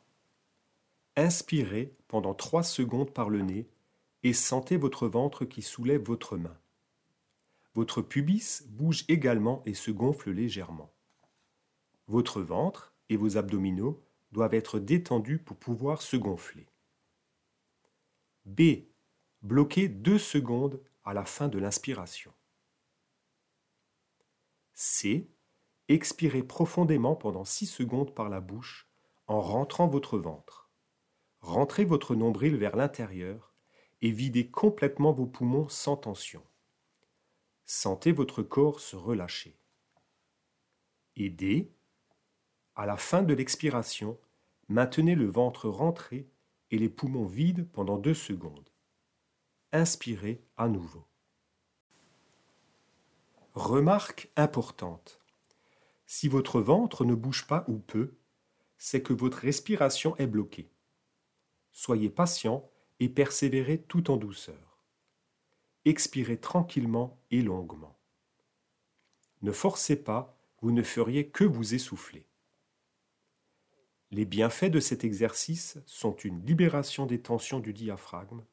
Inspirez 1.17 1.93
pendant 2.07 2.33
3 2.33 2.63
secondes 2.63 3.11
par 3.11 3.29
le 3.29 3.41
nez 3.41 3.67
et 4.23 4.31
sentez 4.31 4.77
votre 4.77 5.09
ventre 5.09 5.43
qui 5.43 5.61
soulève 5.61 6.01
votre 6.01 6.37
main. 6.37 6.57
Votre 7.73 8.01
pubis 8.01 8.63
bouge 8.69 9.03
également 9.09 9.61
et 9.65 9.73
se 9.73 9.91
gonfle 9.91 10.31
légèrement. 10.31 10.93
Votre 12.07 12.41
ventre 12.41 12.93
et 13.09 13.17
vos 13.17 13.35
abdominaux 13.35 14.01
doivent 14.31 14.53
être 14.53 14.79
détendus 14.79 15.39
pour 15.39 15.57
pouvoir 15.57 16.01
se 16.01 16.15
gonfler. 16.15 16.65
B. 18.45 18.85
Bloquez 19.43 19.89
2 19.89 20.17
secondes 20.19 20.81
à 21.03 21.13
la 21.13 21.25
fin 21.25 21.49
de 21.49 21.59
l'inspiration. 21.59 22.31
C. 24.71 25.29
Expirez 25.89 26.43
profondément 26.43 27.17
pendant 27.17 27.43
6 27.43 27.65
secondes 27.65 28.15
par 28.15 28.29
la 28.29 28.39
bouche 28.39 28.87
en 29.27 29.41
rentrant 29.41 29.89
votre 29.89 30.17
ventre. 30.17 30.69
Rentrez 31.41 31.83
votre 31.83 32.15
nombril 32.15 32.55
vers 32.55 32.77
l'intérieur 32.77 33.53
et 34.01 34.11
videz 34.11 34.49
complètement 34.49 35.11
vos 35.11 35.25
poumons 35.25 35.67
sans 35.67 35.97
tension. 35.97 36.41
Sentez 37.65 38.13
votre 38.13 38.43
corps 38.43 38.79
se 38.79 38.95
relâcher. 38.95 39.59
Et 41.17 41.29
D. 41.29 41.69
À 42.75 42.85
la 42.85 42.95
fin 42.95 43.23
de 43.23 43.33
l'expiration, 43.33 44.17
maintenez 44.69 45.15
le 45.15 45.29
ventre 45.29 45.67
rentré 45.67 46.29
et 46.71 46.77
les 46.77 46.89
poumons 46.89 47.25
vides 47.25 47.69
pendant 47.73 47.97
2 47.97 48.13
secondes. 48.13 48.69
Inspirez 49.75 50.39
à 50.55 50.67
nouveau. 50.67 51.03
Remarque 53.55 54.29
importante. 54.35 55.19
Si 56.05 56.27
votre 56.27 56.61
ventre 56.61 57.05
ne 57.05 57.15
bouge 57.15 57.47
pas 57.47 57.65
ou 57.67 57.79
peu, 57.79 58.13
c'est 58.77 59.01
que 59.01 59.13
votre 59.13 59.39
respiration 59.39 60.15
est 60.17 60.27
bloquée. 60.27 60.69
Soyez 61.71 62.11
patient 62.11 62.69
et 62.99 63.09
persévérez 63.09 63.81
tout 63.81 64.11
en 64.11 64.17
douceur. 64.17 64.77
Expirez 65.85 66.37
tranquillement 66.37 67.17
et 67.31 67.41
longuement. 67.41 67.97
Ne 69.41 69.51
forcez 69.51 69.95
pas, 69.95 70.37
vous 70.61 70.71
ne 70.71 70.83
feriez 70.83 71.29
que 71.29 71.45
vous 71.45 71.73
essouffler. 71.73 72.27
Les 74.11 74.25
bienfaits 74.25 74.69
de 74.69 74.79
cet 74.79 75.03
exercice 75.03 75.79
sont 75.87 76.15
une 76.17 76.45
libération 76.45 77.07
des 77.07 77.21
tensions 77.23 77.59
du 77.59 77.73
diaphragme, 77.73 78.43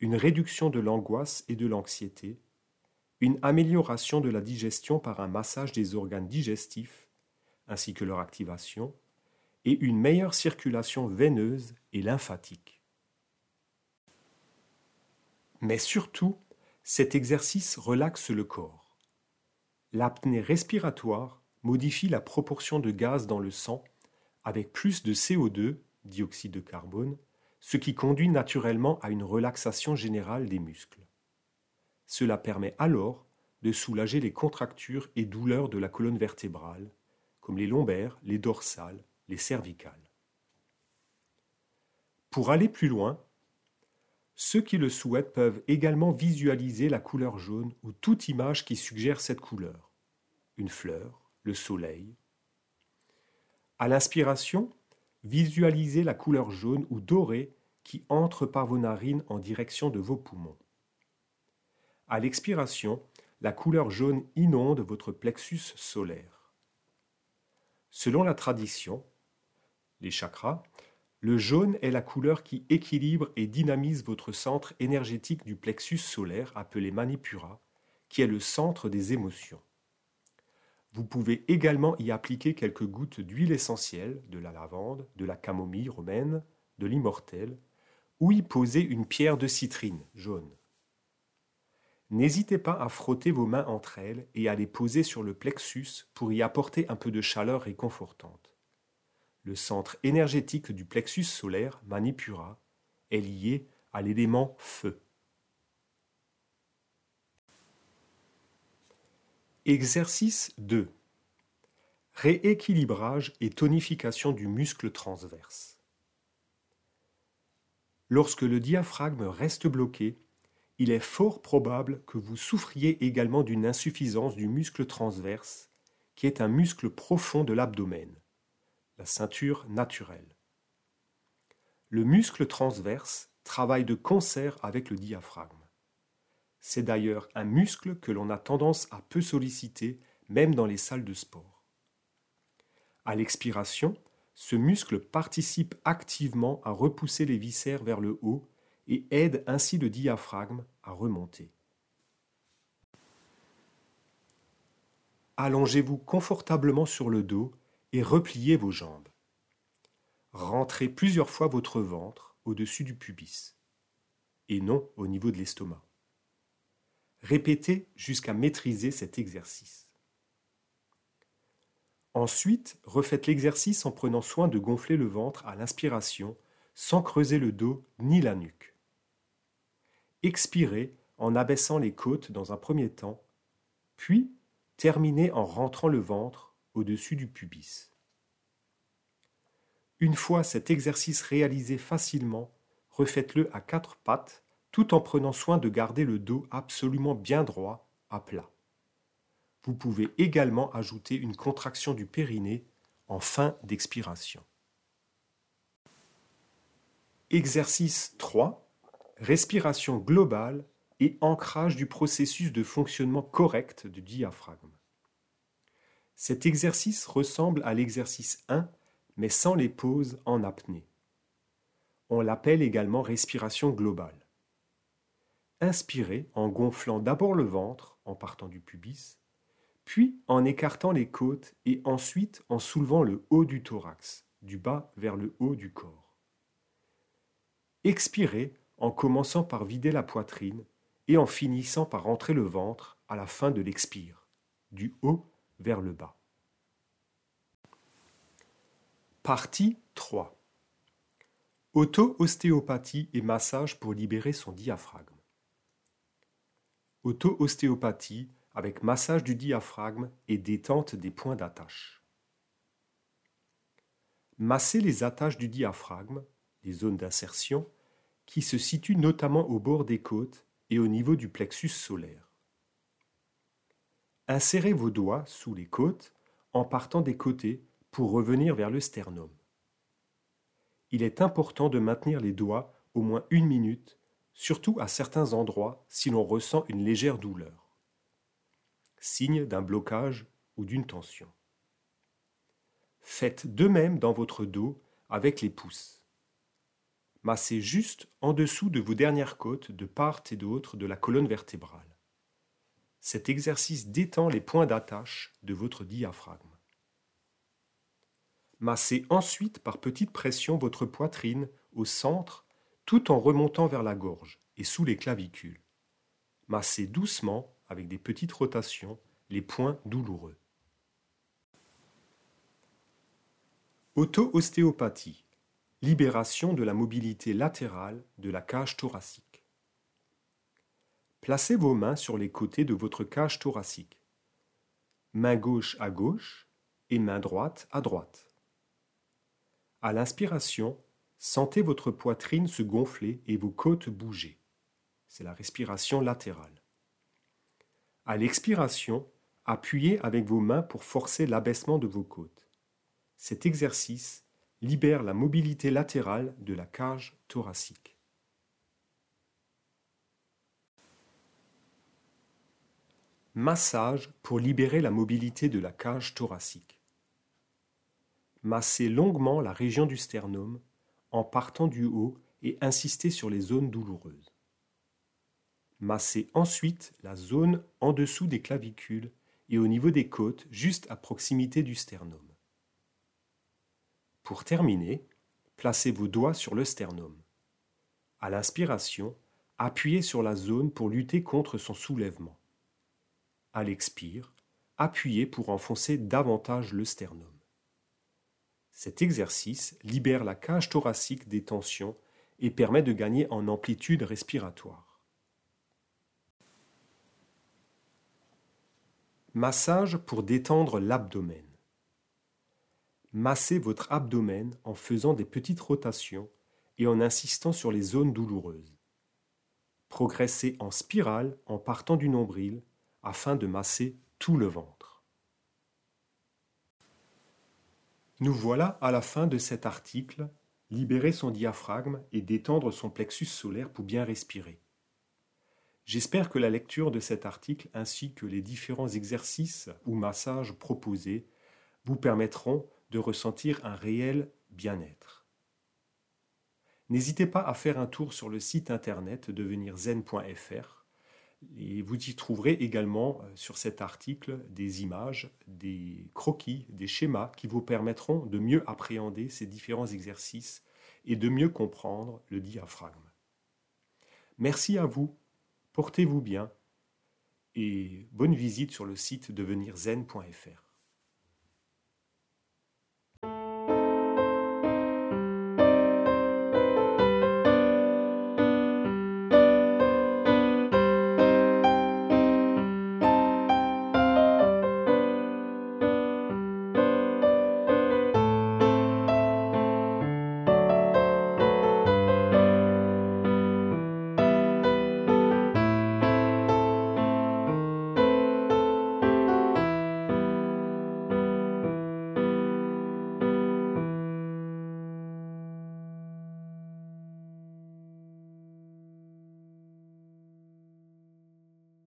une 0.00 0.16
réduction 0.16 0.70
de 0.70 0.80
l'angoisse 0.80 1.44
et 1.48 1.56
de 1.56 1.66
l'anxiété, 1.66 2.40
une 3.20 3.38
amélioration 3.42 4.20
de 4.20 4.30
la 4.30 4.40
digestion 4.40 4.98
par 4.98 5.20
un 5.20 5.28
massage 5.28 5.72
des 5.72 5.94
organes 5.94 6.26
digestifs, 6.26 7.08
ainsi 7.68 7.92
que 7.92 8.04
leur 8.04 8.18
activation, 8.18 8.94
et 9.66 9.78
une 9.80 9.98
meilleure 9.98 10.32
circulation 10.32 11.06
veineuse 11.06 11.74
et 11.92 12.00
lymphatique. 12.00 12.82
Mais 15.60 15.76
surtout, 15.76 16.38
cet 16.82 17.14
exercice 17.14 17.76
relaxe 17.76 18.30
le 18.30 18.44
corps. 18.44 18.96
L'apnée 19.92 20.40
respiratoire 20.40 21.42
modifie 21.62 22.08
la 22.08 22.22
proportion 22.22 22.78
de 22.78 22.90
gaz 22.90 23.26
dans 23.26 23.38
le 23.38 23.50
sang 23.50 23.84
avec 24.44 24.72
plus 24.72 25.02
de 25.02 25.12
CO2, 25.12 25.76
dioxyde 26.06 26.52
de 26.52 26.60
carbone, 26.60 27.18
ce 27.60 27.76
qui 27.76 27.94
conduit 27.94 28.28
naturellement 28.28 28.98
à 29.00 29.10
une 29.10 29.22
relaxation 29.22 29.94
générale 29.94 30.48
des 30.48 30.58
muscles. 30.58 31.06
Cela 32.06 32.38
permet 32.38 32.74
alors 32.78 33.26
de 33.62 33.72
soulager 33.72 34.20
les 34.20 34.32
contractures 34.32 35.08
et 35.16 35.26
douleurs 35.26 35.68
de 35.68 35.78
la 35.78 35.88
colonne 35.88 36.18
vertébrale, 36.18 36.90
comme 37.40 37.58
les 37.58 37.66
lombaires, 37.66 38.18
les 38.22 38.38
dorsales, 38.38 39.04
les 39.28 39.36
cervicales. 39.36 40.10
Pour 42.30 42.50
aller 42.50 42.68
plus 42.68 42.88
loin, 42.88 43.22
ceux 44.34 44.62
qui 44.62 44.78
le 44.78 44.88
souhaitent 44.88 45.34
peuvent 45.34 45.62
également 45.68 46.12
visualiser 46.12 46.88
la 46.88 46.98
couleur 46.98 47.38
jaune 47.38 47.74
ou 47.82 47.92
toute 47.92 48.28
image 48.28 48.64
qui 48.64 48.76
suggère 48.76 49.20
cette 49.20 49.40
couleur. 49.40 49.90
Une 50.56 50.70
fleur, 50.70 51.30
le 51.42 51.52
soleil. 51.52 52.14
À 53.78 53.88
l'inspiration, 53.88 54.72
visualisez 55.24 56.02
la 56.04 56.14
couleur 56.14 56.50
jaune 56.50 56.86
ou 56.90 57.00
dorée 57.00 57.54
qui 57.84 58.04
entre 58.08 58.46
par 58.46 58.66
vos 58.66 58.78
narines 58.78 59.24
en 59.28 59.38
direction 59.38 59.90
de 59.90 59.98
vos 59.98 60.16
poumons. 60.16 60.58
À 62.08 62.20
l'expiration, 62.20 63.02
la 63.40 63.52
couleur 63.52 63.90
jaune 63.90 64.24
inonde 64.36 64.80
votre 64.80 65.12
plexus 65.12 65.72
solaire. 65.76 66.52
Selon 67.90 68.22
la 68.22 68.34
tradition, 68.34 69.04
les 70.00 70.10
chakras, 70.10 70.62
le 71.20 71.36
jaune 71.36 71.78
est 71.82 71.90
la 71.90 72.02
couleur 72.02 72.42
qui 72.42 72.64
équilibre 72.70 73.30
et 73.36 73.46
dynamise 73.46 74.04
votre 74.04 74.32
centre 74.32 74.74
énergétique 74.80 75.44
du 75.44 75.56
plexus 75.56 75.98
solaire 75.98 76.52
appelé 76.54 76.90
Manipura, 76.90 77.60
qui 78.08 78.22
est 78.22 78.26
le 78.26 78.40
centre 78.40 78.88
des 78.88 79.12
émotions. 79.12 79.60
Vous 80.92 81.04
pouvez 81.04 81.44
également 81.48 81.96
y 81.98 82.10
appliquer 82.10 82.54
quelques 82.54 82.86
gouttes 82.86 83.20
d'huile 83.20 83.52
essentielle, 83.52 84.22
de 84.28 84.38
la 84.38 84.50
lavande, 84.50 85.06
de 85.16 85.24
la 85.24 85.36
camomille 85.36 85.88
romaine, 85.88 86.42
de 86.78 86.86
l'immortel, 86.86 87.58
ou 88.18 88.32
y 88.32 88.42
poser 88.42 88.80
une 88.80 89.06
pierre 89.06 89.38
de 89.38 89.46
citrine 89.46 90.04
jaune. 90.14 90.50
N'hésitez 92.10 92.58
pas 92.58 92.72
à 92.72 92.88
frotter 92.88 93.30
vos 93.30 93.46
mains 93.46 93.64
entre 93.66 93.98
elles 94.00 94.26
et 94.34 94.48
à 94.48 94.56
les 94.56 94.66
poser 94.66 95.04
sur 95.04 95.22
le 95.22 95.32
plexus 95.32 96.08
pour 96.12 96.32
y 96.32 96.42
apporter 96.42 96.88
un 96.88 96.96
peu 96.96 97.12
de 97.12 97.20
chaleur 97.20 97.62
réconfortante. 97.62 98.50
Le 99.44 99.54
centre 99.54 99.96
énergétique 100.02 100.72
du 100.72 100.84
plexus 100.84 101.22
solaire, 101.22 101.80
Manipura, 101.86 102.60
est 103.12 103.20
lié 103.20 103.68
à 103.92 104.02
l'élément 104.02 104.56
feu. 104.58 105.00
Exercice 109.70 110.52
2. 110.58 110.88
Rééquilibrage 112.14 113.34
et 113.40 113.50
tonification 113.50 114.32
du 114.32 114.48
muscle 114.48 114.90
transverse. 114.90 115.78
Lorsque 118.08 118.42
le 118.42 118.58
diaphragme 118.58 119.22
reste 119.22 119.68
bloqué, 119.68 120.18
il 120.78 120.90
est 120.90 120.98
fort 120.98 121.40
probable 121.40 122.02
que 122.08 122.18
vous 122.18 122.36
souffriez 122.36 123.04
également 123.04 123.44
d'une 123.44 123.64
insuffisance 123.64 124.34
du 124.34 124.48
muscle 124.48 124.86
transverse, 124.86 125.70
qui 126.16 126.26
est 126.26 126.40
un 126.40 126.48
muscle 126.48 126.90
profond 126.90 127.44
de 127.44 127.52
l'abdomen, 127.52 128.12
la 128.98 129.06
ceinture 129.06 129.68
naturelle. 129.68 130.34
Le 131.90 132.02
muscle 132.02 132.48
transverse 132.48 133.30
travaille 133.44 133.84
de 133.84 133.94
concert 133.94 134.58
avec 134.64 134.90
le 134.90 134.96
diaphragme. 134.96 135.59
C'est 136.60 136.82
d'ailleurs 136.82 137.28
un 137.34 137.44
muscle 137.44 137.96
que 137.96 138.12
l'on 138.12 138.30
a 138.30 138.38
tendance 138.38 138.86
à 138.90 139.02
peu 139.08 139.20
solliciter, 139.20 140.00
même 140.28 140.54
dans 140.54 140.66
les 140.66 140.76
salles 140.76 141.04
de 141.04 141.14
sport. 141.14 141.64
À 143.04 143.14
l'expiration, 143.14 143.94
ce 144.34 144.56
muscle 144.56 145.00
participe 145.00 145.74
activement 145.84 146.60
à 146.64 146.70
repousser 146.70 147.26
les 147.26 147.38
viscères 147.38 147.82
vers 147.82 148.00
le 148.00 148.18
haut 148.22 148.48
et 148.86 149.06
aide 149.10 149.44
ainsi 149.46 149.78
le 149.78 149.90
diaphragme 149.90 150.64
à 150.82 150.92
remonter. 150.92 151.50
Allongez-vous 155.36 155.96
confortablement 155.96 156.86
sur 156.86 157.08
le 157.08 157.22
dos 157.22 157.52
et 157.92 158.02
repliez 158.02 158.56
vos 158.56 158.70
jambes. 158.70 159.08
Rentrez 160.32 160.88
plusieurs 160.88 161.30
fois 161.30 161.48
votre 161.48 161.80
ventre 161.80 162.36
au-dessus 162.44 162.84
du 162.84 162.94
pubis 162.94 163.56
et 164.48 164.60
non 164.60 164.88
au 164.96 165.06
niveau 165.06 165.30
de 165.30 165.38
l'estomac. 165.38 165.82
Répétez 167.22 167.88
jusqu'à 167.96 168.32
maîtriser 168.32 168.90
cet 168.90 169.18
exercice. 169.18 169.88
Ensuite, 172.14 172.78
refaites 172.84 173.26
l'exercice 173.26 173.86
en 173.86 173.92
prenant 173.92 174.22
soin 174.22 174.48
de 174.48 174.58
gonfler 174.58 174.96
le 174.96 175.06
ventre 175.06 175.46
à 175.46 175.54
l'inspiration 175.54 176.36
sans 176.74 177.02
creuser 177.02 177.38
le 177.38 177.52
dos 177.52 177.86
ni 177.98 178.20
la 178.20 178.34
nuque. 178.34 178.74
Expirez 180.22 180.96
en 181.18 181.36
abaissant 181.36 181.78
les 181.78 181.94
côtes 181.94 182.32
dans 182.32 182.52
un 182.52 182.56
premier 182.56 182.90
temps, 182.90 183.22
puis 183.96 184.32
terminez 184.76 185.30
en 185.32 185.44
rentrant 185.44 185.88
le 185.88 186.00
ventre 186.00 186.54
au-dessus 186.74 187.16
du 187.16 187.28
pubis. 187.28 187.90
Une 190.00 190.14
fois 190.14 190.42
cet 190.42 190.70
exercice 190.70 191.20
réalisé 191.20 191.76
facilement, 191.76 192.50
refaites-le 192.90 193.54
à 193.54 193.60
quatre 193.60 193.96
pattes 193.96 194.42
tout 194.72 194.94
en 194.94 195.00
prenant 195.00 195.32
soin 195.32 195.58
de 195.58 195.68
garder 195.68 196.04
le 196.04 196.18
dos 196.18 196.46
absolument 196.50 197.14
bien 197.14 197.44
droit, 197.44 197.88
à 198.10 198.20
plat. 198.20 198.50
Vous 199.64 199.74
pouvez 199.74 200.08
également 200.18 200.72
ajouter 200.72 201.16
une 201.16 201.36
contraction 201.36 201.94
du 201.94 202.06
périnée 202.06 202.64
en 203.08 203.20
fin 203.20 203.56
d'expiration. 203.62 204.42
Exercice 207.30 208.16
3. 208.18 208.66
Respiration 209.18 209.98
globale 209.98 210.64
et 210.98 211.18
ancrage 211.20 211.76
du 211.76 211.86
processus 211.86 212.52
de 212.52 212.62
fonctionnement 212.62 213.22
correct 213.22 213.86
du 213.86 214.02
diaphragme. 214.02 214.70
Cet 216.16 216.44
exercice 216.46 217.06
ressemble 217.06 217.62
à 217.64 217.72
l'exercice 217.72 218.44
1, 218.48 218.68
mais 219.16 219.28
sans 219.28 219.54
les 219.54 219.68
pauses 219.68 220.20
en 220.24 220.42
apnée. 220.44 220.86
On 222.08 222.20
l'appelle 222.20 222.62
également 222.62 223.02
respiration 223.02 223.70
globale. 223.70 224.19
Inspirez 225.62 226.30
en 226.34 226.48
gonflant 226.48 227.00
d'abord 227.00 227.34
le 227.34 227.44
ventre 227.44 227.98
en 228.06 228.14
partant 228.14 228.48
du 228.48 228.60
pubis, 228.60 229.18
puis 229.84 230.18
en 230.26 230.44
écartant 230.44 230.90
les 230.90 231.08
côtes 231.08 231.54
et 231.66 231.82
ensuite 231.84 232.42
en 232.48 232.58
soulevant 232.58 233.02
le 233.02 233.26
haut 233.28 233.44
du 233.44 233.62
thorax, 233.62 234.24
du 234.40 234.56
bas 234.56 234.90
vers 234.96 235.16
le 235.16 235.34
haut 235.38 235.54
du 235.54 235.70
corps. 235.70 236.14
Expirez 237.84 238.54
en 238.78 238.90
commençant 238.90 239.44
par 239.44 239.64
vider 239.64 239.92
la 239.92 240.02
poitrine 240.02 240.64
et 241.08 241.18
en 241.18 241.26
finissant 241.26 241.84
par 241.84 242.04
rentrer 242.04 242.32
le 242.32 242.42
ventre 242.42 242.98
à 243.08 243.16
la 243.16 243.26
fin 243.26 243.50
de 243.50 243.60
l'expire, 243.60 244.26
du 244.72 244.96
haut 245.02 245.30
vers 245.58 245.80
le 245.82 245.92
bas. 245.92 246.16
Partie 249.22 249.76
3 249.94 250.36
Auto-ostéopathie 251.74 253.10
et 253.12 253.20
massage 253.20 253.78
pour 253.78 253.92
libérer 253.92 254.32
son 254.32 254.52
diaphragme. 254.52 255.19
Auto-ostéopathie 257.02 258.30
avec 258.54 258.82
massage 258.82 259.24
du 259.24 259.34
diaphragme 259.34 260.10
et 260.28 260.38
détente 260.38 260.94
des 260.94 261.10
points 261.10 261.36
d'attache. 261.36 262.04
Massez 264.38 264.80
les 264.80 265.02
attaches 265.02 265.38
du 265.38 265.48
diaphragme 265.48 266.24
les 266.62 266.72
zones 266.72 266.96
d'insertion, 266.96 267.66
qui 268.26 268.42
se 268.42 268.58
situent 268.58 268.96
notamment 268.96 269.48
au 269.48 269.58
bord 269.58 269.84
des 269.84 270.00
côtes 270.00 270.46
et 270.68 270.78
au 270.78 270.86
niveau 270.86 271.16
du 271.16 271.28
plexus 271.28 271.68
solaire. 271.68 272.30
Insérez 274.28 274.72
vos 274.72 274.90
doigts 274.90 275.24
sous 275.26 275.54
les 275.54 275.66
côtes 275.66 276.14
en 276.52 276.64
partant 276.64 277.00
des 277.00 277.16
côtés 277.16 277.64
pour 277.90 278.12
revenir 278.12 278.54
vers 278.54 278.70
le 278.70 278.80
sternum. 278.80 279.30
Il 280.92 281.02
est 281.02 281.20
important 281.20 281.68
de 281.68 281.78
maintenir 281.78 282.20
les 282.20 282.32
doigts 282.32 282.72
au 282.94 283.02
moins 283.02 283.24
une 283.30 283.46
minute, 283.46 283.99
surtout 284.34 284.78
à 284.80 284.88
certains 284.88 285.32
endroits 285.32 285.84
si 285.88 286.10
l'on 286.10 286.24
ressent 286.24 286.64
une 286.68 286.84
légère 286.84 287.18
douleur. 287.18 287.76
Signe 288.98 289.46
d'un 289.46 289.62
blocage 289.62 290.26
ou 290.56 290.64
d'une 290.64 290.86
tension. 290.86 291.30
Faites 293.00 293.54
de 293.54 293.66
même 293.66 293.98
dans 293.98 294.12
votre 294.12 294.44
dos 294.44 294.82
avec 295.08 295.40
les 295.40 295.50
pouces 295.50 296.00
massez 297.22 297.60
juste 297.60 298.08
en 298.20 298.32
dessous 298.32 298.70
de 298.70 298.80
vos 298.80 298.94
dernières 298.94 299.36
côtes 299.36 299.70
de 299.72 299.86
part 299.86 300.22
et 300.30 300.36
d'autre 300.36 300.76
de 300.76 300.86
la 300.86 300.96
colonne 300.96 301.28
vertébrale. 301.28 301.96
Cet 303.00 303.28
exercice 303.28 303.88
détend 303.88 304.28
les 304.28 304.40
points 304.40 304.66
d'attache 304.66 305.32
de 305.42 305.54
votre 305.54 305.84
diaphragme. 305.84 306.48
Massez 308.58 309.06
ensuite 309.08 309.58
par 309.58 309.78
petite 309.78 310.12
pression 310.12 310.58
votre 310.58 310.84
poitrine 310.84 311.48
au 311.72 311.84
centre 311.84 312.46
tout 312.90 313.12
en 313.12 313.20
remontant 313.20 313.68
vers 313.68 313.84
la 313.84 313.94
gorge 313.94 314.40
et 314.56 314.64
sous 314.64 314.84
les 314.84 314.96
clavicules. 314.96 315.60
Massez 316.48 316.88
doucement, 316.88 317.54
avec 317.68 317.86
des 317.86 317.98
petites 317.98 318.32
rotations, 318.32 318.98
les 319.28 319.42
points 319.42 319.78
douloureux. 319.86 320.36
Auto-ostéopathie 323.94 325.24
Libération 325.82 326.52
de 326.52 326.64
la 326.64 326.74
mobilité 326.74 327.32
latérale 327.32 328.02
de 328.18 328.28
la 328.28 328.40
cage 328.42 328.76
thoracique. 328.76 329.44
Placez 331.20 331.54
vos 331.54 331.74
mains 331.74 331.94
sur 331.94 332.18
les 332.18 332.32
côtés 332.32 332.64
de 332.64 332.74
votre 332.74 333.04
cage 333.04 333.38
thoracique. 333.38 334.00
Main 335.12 335.36
gauche 335.36 335.76
à 335.78 335.90
gauche 335.90 336.48
et 336.90 336.98
main 336.98 337.20
droite 337.20 337.68
à 337.70 337.82
droite. 337.82 338.26
À 339.80 339.92
l'inspiration, 339.92 340.76
sentez 341.20 341.60
votre 341.60 341.90
poitrine 341.90 342.48
se 342.48 342.62
gonfler 342.62 343.20
et 343.26 343.36
vos 343.36 343.50
côtes 343.50 343.90
bouger. 343.90 344.40
C'est 345.06 345.22
la 345.22 345.34
respiration 345.34 346.00
latérale. 346.00 346.62
À 348.06 348.16
l'expiration, 348.16 349.06
appuyez 349.44 350.00
avec 350.00 350.24
vos 350.24 350.40
mains 350.40 350.62
pour 350.62 350.82
forcer 350.82 351.26
l'abaissement 351.26 351.78
de 351.78 351.86
vos 351.86 352.02
côtes. 352.02 352.48
Cet 353.18 353.44
exercice 353.44 354.24
libère 354.62 355.02
la 355.02 355.12
mobilité 355.12 355.70
latérale 355.70 356.34
de 356.38 356.54
la 356.54 356.64
cage 356.64 357.18
thoracique. 357.28 357.98
Massage 363.34 364.10
pour 364.22 364.40
libérer 364.40 364.80
la 364.80 364.90
mobilité 364.90 365.50
de 365.50 365.58
la 365.58 365.70
cage 365.70 366.14
thoracique. 366.14 366.80
Massez 368.42 368.88
longuement 368.88 369.42
la 369.42 369.52
région 369.52 369.84
du 369.84 369.98
sternum 369.98 370.60
en 371.10 371.24
partant 371.24 371.66
du 371.66 371.84
haut 371.84 372.16
et 372.42 372.58
insistez 372.60 373.10
sur 373.10 373.30
les 373.30 373.40
zones 373.40 373.70
douloureuses. 373.70 374.32
Massez 375.80 376.30
ensuite 376.34 376.94
la 377.02 377.16
zone 377.16 377.62
en 377.80 377.92
dessous 377.92 378.26
des 378.26 378.42
clavicules 378.42 379.10
et 379.48 379.58
au 379.58 379.66
niveau 379.66 379.90
des 379.90 380.08
côtes 380.08 380.46
juste 380.50 380.86
à 380.90 380.96
proximité 380.96 381.62
du 381.62 381.74
sternum. 381.74 382.20
Pour 384.22 384.44
terminer, 384.44 385.04
placez 385.56 385.90
vos 385.90 386.06
doigts 386.06 386.34
sur 386.34 386.54
le 386.54 386.64
sternum. 386.64 387.16
À 388.20 388.30
l'inspiration, 388.30 389.16
appuyez 389.58 390.02
sur 390.02 390.22
la 390.22 390.36
zone 390.36 390.70
pour 390.70 390.90
lutter 390.90 391.22
contre 391.22 391.58
son 391.58 391.74
soulèvement. 391.74 392.38
À 393.52 393.64
l'expire, 393.64 394.32
appuyez 394.76 395.26
pour 395.26 395.48
enfoncer 395.48 395.98
davantage 395.98 396.72
le 396.72 396.84
sternum. 396.84 397.39
Cet 398.82 399.02
exercice 399.02 399.76
libère 399.82 400.24
la 400.24 400.34
cage 400.34 400.70
thoracique 400.70 401.28
des 401.28 401.44
tensions 401.44 401.98
et 402.38 402.50
permet 402.50 402.82
de 402.82 402.94
gagner 402.94 403.30
en 403.30 403.46
amplitude 403.46 404.02
respiratoire. 404.02 405.02
Massage 409.34 409.98
pour 409.98 410.22
détendre 410.22 410.80
l'abdomen. 410.80 411.44
Massez 413.12 413.58
votre 413.58 413.92
abdomen 413.92 414.56
en 414.64 414.72
faisant 414.72 415.12
des 415.12 415.26
petites 415.26 415.60
rotations 415.60 416.30
et 416.78 416.86
en 416.86 417.02
insistant 417.02 417.52
sur 417.52 417.72
les 417.72 417.82
zones 417.82 418.14
douloureuses. 418.14 418.78
Progressez 419.90 420.56
en 420.58 420.70
spirale 420.70 421.36
en 421.44 421.58
partant 421.58 421.96
du 421.96 422.08
nombril 422.08 422.62
afin 423.02 423.36
de 423.36 423.46
masser 423.46 423.98
tout 424.18 424.38
le 424.38 424.46
ventre. 424.46 424.79
Nous 428.20 428.34
voilà 428.34 428.78
à 428.82 428.90
la 428.90 429.00
fin 429.00 429.26
de 429.26 429.38
cet 429.38 429.64
article 429.64 430.28
Libérer 430.72 431.10
son 431.10 431.32
diaphragme 431.32 432.00
et 432.12 432.22
détendre 432.22 432.70
son 432.70 432.90
plexus 432.90 433.24
solaire 433.24 433.70
pour 433.70 433.84
bien 433.84 434.04
respirer. 434.04 434.60
J'espère 435.84 436.30
que 436.30 436.38
la 436.38 436.48
lecture 436.48 436.92
de 436.92 437.00
cet 437.00 437.26
article 437.26 437.68
ainsi 437.74 438.14
que 438.14 438.24
les 438.26 438.40
différents 438.40 438.86
exercices 438.86 439.68
ou 439.84 439.96
massages 439.96 440.52
proposés 440.52 441.26
vous 441.84 441.96
permettront 441.96 442.68
de 442.92 443.00
ressentir 443.00 443.64
un 443.64 443.74
réel 443.74 444.30
bien-être. 444.50 445.26
N'hésitez 446.88 447.26
pas 447.26 447.42
à 447.42 447.54
faire 447.54 447.80
un 447.80 447.86
tour 447.86 448.12
sur 448.12 448.28
le 448.28 448.38
site 448.38 448.70
internet 448.70 449.30
devenirzen.fr 449.30 450.79
et 451.56 451.82
vous 451.82 451.96
y 451.96 452.14
trouverez 452.14 452.52
également 452.52 453.20
euh, 453.22 453.30
sur 453.34 453.56
cet 453.56 453.80
article 453.80 454.44
des 454.50 454.82
images, 454.82 455.30
des 455.46 456.10
croquis, 456.14 456.66
des 456.68 456.86
schémas 456.86 457.32
qui 457.36 457.46
vous 457.46 457.62
permettront 457.62 458.26
de 458.26 458.38
mieux 458.38 458.68
appréhender 458.68 459.28
ces 459.28 459.46
différents 459.46 459.86
exercices 459.86 460.62
et 461.04 461.16
de 461.16 461.28
mieux 461.28 461.48
comprendre 461.48 462.22
le 462.28 462.40
diaphragme. 462.40 463.10
Merci 464.38 464.78
à 464.78 464.86
vous, 464.86 465.16
portez-vous 465.72 466.20
bien 466.20 466.50
et 467.54 468.06
bonne 468.12 468.34
visite 468.34 468.70
sur 468.70 468.84
le 468.84 468.96
site 468.96 469.32
devenirzen.fr. 469.32 470.69